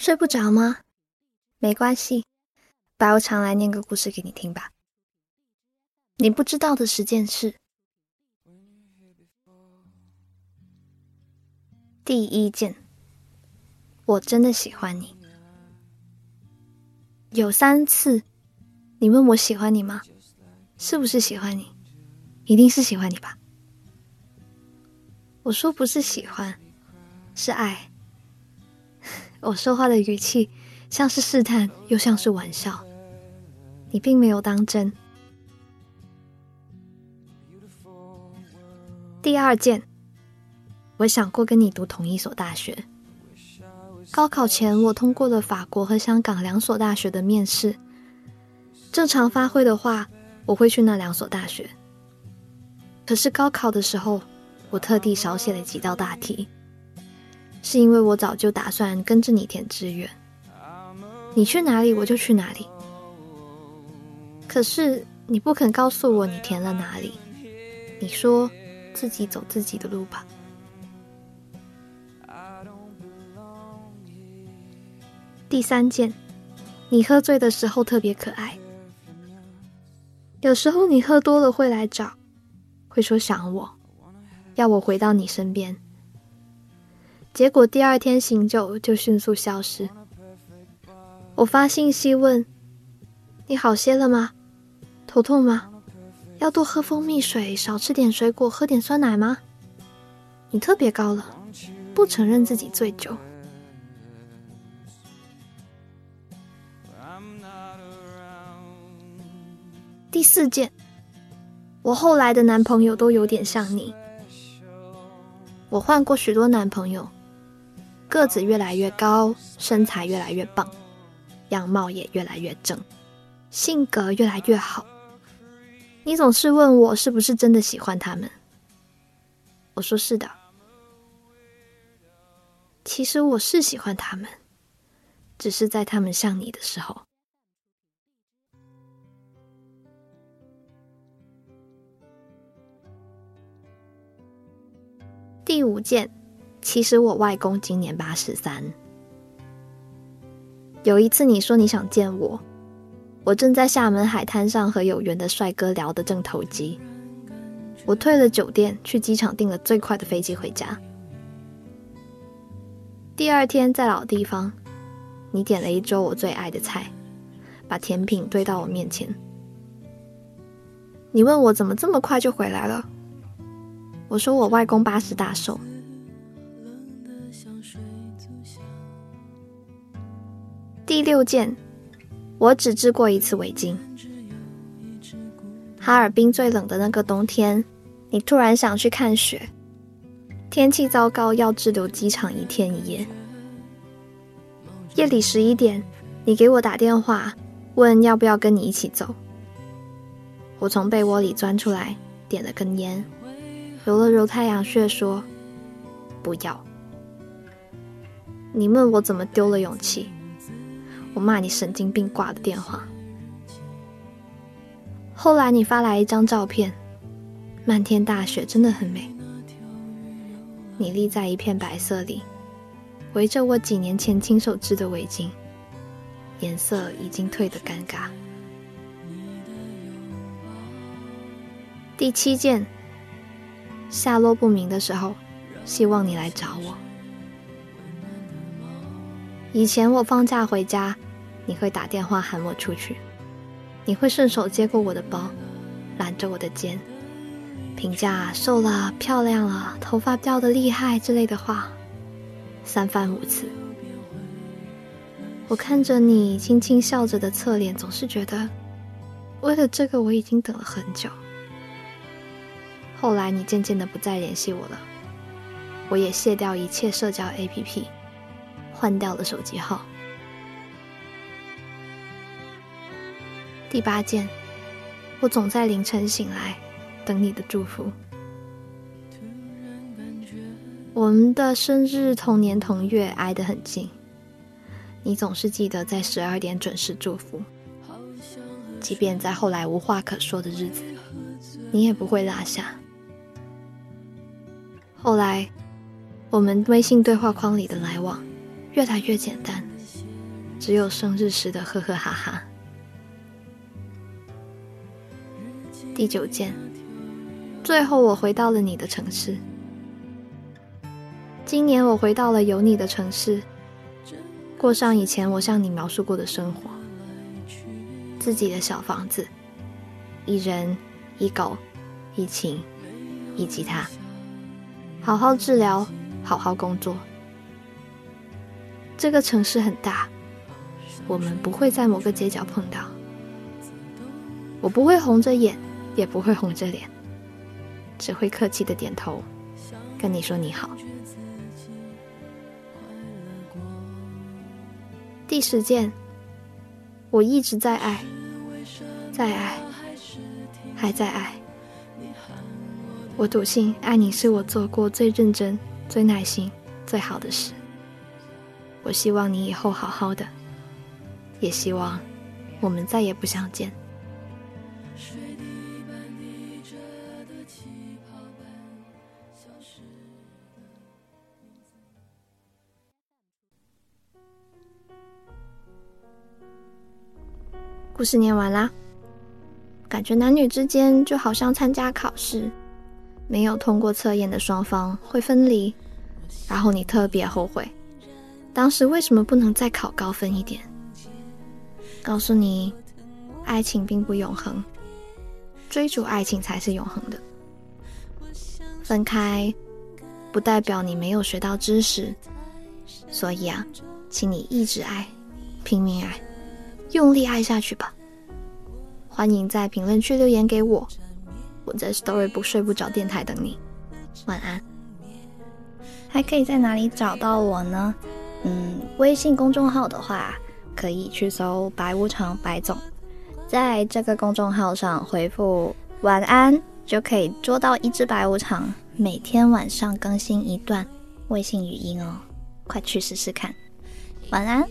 [0.00, 0.78] 睡不着吗？
[1.58, 2.24] 没关系，
[2.96, 4.72] 白无常来念个故事给你听吧。
[6.16, 7.54] 你不知道的十件事。
[12.02, 12.74] 第一件，
[14.06, 15.14] 我真的喜欢你。
[17.32, 18.22] 有三次，
[19.00, 20.00] 你问我喜欢你吗？
[20.78, 21.76] 是不是喜欢你？
[22.46, 23.36] 一定是喜欢你吧。
[25.42, 26.58] 我说不是喜欢，
[27.34, 27.89] 是爱。
[29.40, 30.50] 我说话的语气
[30.90, 32.84] 像是试探，又像是玩笑。
[33.90, 34.92] 你并没有当真。
[39.22, 39.82] 第二件，
[40.98, 42.84] 我想过跟你读同一所大学。
[44.10, 47.76] 高考前，我通过了法国和香港两所大学的面试。
[48.92, 50.08] 正常发挥的话，
[50.46, 51.68] 我会去那两所大学。
[53.06, 54.20] 可是高考的时候，
[54.70, 56.48] 我特地少写了几道大题。
[57.62, 60.08] 是因为我早就打算跟着你填志愿，
[61.34, 62.66] 你去哪里我就去哪里。
[64.48, 67.12] 可是你不肯告诉我你填了哪里，
[68.00, 68.50] 你说
[68.92, 70.26] 自己走自己的路吧。
[75.48, 76.12] 第三件，
[76.88, 78.56] 你喝醉的时候特别可爱。
[80.40, 82.10] 有时候你喝多了会来找，
[82.88, 83.68] 会说想我，
[84.54, 85.76] 要我回到你身边。
[87.32, 89.88] 结果第二天醒酒就迅速消失。
[91.36, 92.44] 我发信息问
[93.46, 94.32] ：“你好些了吗？
[95.06, 95.70] 头痛吗？
[96.38, 99.38] 要多喝蜂蜜水，少吃点水果，喝点酸奶吗？”
[100.50, 101.24] 你特别高冷，
[101.94, 103.16] 不承认自己醉酒。
[110.10, 110.70] 第四件，
[111.82, 113.94] 我后来的男朋友都有点像你。
[115.68, 117.08] 我换过许多男朋友。
[118.10, 120.68] 个子越来越高，身材越来越棒，
[121.50, 122.78] 样貌也越来越正，
[123.50, 124.84] 性格越来越好。
[126.02, 128.28] 你总是问我是不是真的喜欢他们，
[129.74, 130.28] 我说是的。
[132.84, 134.26] 其实我是喜欢他们，
[135.38, 137.00] 只是在他们像你的时候。
[145.44, 146.19] 第五件。
[146.62, 148.62] 其实我外公今年八十三。
[150.82, 152.40] 有一次你说你想见我，
[153.24, 156.78] 我正在厦门海滩上和有缘的帅哥聊得正投机。
[157.86, 160.78] 我退了酒店，去机场订了最快的飞机回家。
[163.16, 164.52] 第二天在老地方，
[165.30, 166.90] 你点了一桌我最爱的菜，
[167.68, 169.12] 把甜品堆到我面前。
[171.12, 172.86] 你问我怎么这么快就回来了？
[174.08, 175.58] 我说我外公八十大寿。
[180.90, 181.54] 第六件，
[182.36, 183.76] 我只织过一次围巾。
[185.78, 187.64] 哈尔滨最冷的那个冬天，
[188.08, 189.48] 你突然想去看雪，
[190.50, 193.06] 天气糟糕，要滞留机场一天一夜。
[194.96, 195.80] 夜里十一点，
[196.24, 197.32] 你给我打电话，
[197.76, 199.14] 问要不要跟你一起走。
[200.58, 201.96] 我从被窝里钻出来，
[202.28, 203.04] 点了根烟，
[203.84, 205.22] 揉了揉太阳穴，说
[206.20, 206.60] ：“不要。”
[208.52, 210.08] 你问我怎么丢了勇气？
[211.14, 212.86] 我骂你神经病，挂的电话。
[215.14, 216.72] 后来你发来一张照片，
[217.64, 219.12] 漫天大雪真的很美。
[220.78, 222.22] 你立在一片白色里，
[223.12, 225.28] 围着我几年前亲手织的围巾，
[226.40, 228.08] 颜色已经褪得尴尬。
[231.98, 232.64] 第七件，
[233.90, 235.14] 下落不明的时候，
[235.66, 236.74] 希望你来找我。
[239.52, 240.94] 以前我放假回家，
[241.44, 242.96] 你会打电话喊我出去，
[243.84, 245.28] 你会顺手接过我的包，
[245.98, 246.78] 揽着我的肩，
[247.76, 251.68] 评价瘦了、漂亮了、头发掉的厉害之类的话，
[252.64, 253.46] 三番五次。
[255.48, 258.48] 我看着你轻轻笑着的侧脸，总是觉得，
[259.40, 261.10] 为了这个我已经等了很久。
[263.00, 264.78] 后来你渐渐的不再联系我了，
[265.88, 267.82] 我也卸掉一切社交 APP。
[268.80, 269.84] 换掉了手机号。
[273.68, 274.26] 第八件，
[275.20, 276.56] 我总在凌晨醒来，
[277.04, 277.92] 等你的祝福。
[280.94, 283.90] 我们的生日同年同月挨得很近，
[285.02, 287.42] 你总是记得在十二点准时祝福，
[288.80, 290.82] 即便在后来无话可说的日子，
[291.70, 292.74] 你也不会落下。
[294.96, 295.48] 后来，
[296.30, 298.29] 我们微信对话框里的来往。
[298.72, 299.62] 越来越简单，
[300.58, 302.42] 只有生日时的呵呵哈哈。
[305.94, 306.54] 第九件，
[307.64, 309.36] 最后我回到了你的城市。
[311.44, 313.42] 今年我回到了有你的城市，
[314.56, 316.70] 过上以前我向你描述过的生活。
[318.20, 319.26] 自己的小房子，
[320.26, 320.76] 一人
[321.18, 321.56] 一狗，
[322.14, 322.62] 一琴
[323.34, 323.88] 一吉他，
[325.02, 325.84] 好好治疗，
[326.22, 326.96] 好好工作。
[329.00, 330.06] 这个城市很大，
[331.08, 332.80] 我们不会在某个街角碰到。
[334.60, 335.56] 我不会红着眼，
[335.96, 336.86] 也不会红着脸，
[337.98, 339.22] 只会客气的点头，
[339.98, 340.68] 跟你说你好。
[345.26, 345.90] 第十件，
[347.08, 348.04] 我一直在爱，
[349.12, 349.58] 在爱，
[350.76, 351.32] 还在爱。
[353.16, 355.58] 我笃信爱你是我做过最认真、
[355.88, 356.52] 最耐心、
[356.86, 357.54] 最好的事。
[358.82, 360.26] 我希望你以后好好的，
[361.38, 362.00] 也希望
[362.60, 363.70] 我们再也不相见。
[377.92, 378.70] 故事念完啦，
[379.86, 382.50] 感觉男女之间就好像参加考试，
[383.28, 385.74] 没有通过测验的双方会分离，
[386.48, 387.70] 然后你特别后悔。
[388.52, 390.60] 当时为什么不能再考高分一点？
[392.02, 392.72] 告诉你，
[393.44, 394.62] 爱情并不永恒，
[395.68, 397.20] 追逐爱情才是永恒的。
[398.82, 399.52] 分开
[400.32, 402.14] 不代表你没有学到知识，
[403.10, 403.64] 所以啊，
[404.08, 405.06] 请你一直爱，
[405.62, 406.20] 拼命爱，
[406.90, 407.94] 用力爱下去吧。
[409.08, 410.86] 欢迎在评论区留言给我，
[411.64, 413.58] 我在 Story 不睡不着电台等你。
[414.26, 414.60] 晚安。
[416.08, 417.94] 还可以在哪里找到我呢？
[418.44, 420.34] 嗯，微信公众号的话，
[420.74, 422.76] 可以去搜“白无常白总”，
[423.46, 428.72] 在这个公众号上回复“晚安”，就可以捉到一只白无常。
[428.96, 430.86] 每天晚上更新一段
[431.28, 432.16] 微信语音哦，
[432.64, 433.54] 快去试试看。
[434.30, 434.66] 晚安。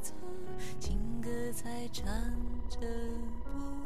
[0.00, 0.12] 则，
[0.78, 2.06] 情歌才唱
[2.68, 2.78] 着
[3.44, 3.77] 不。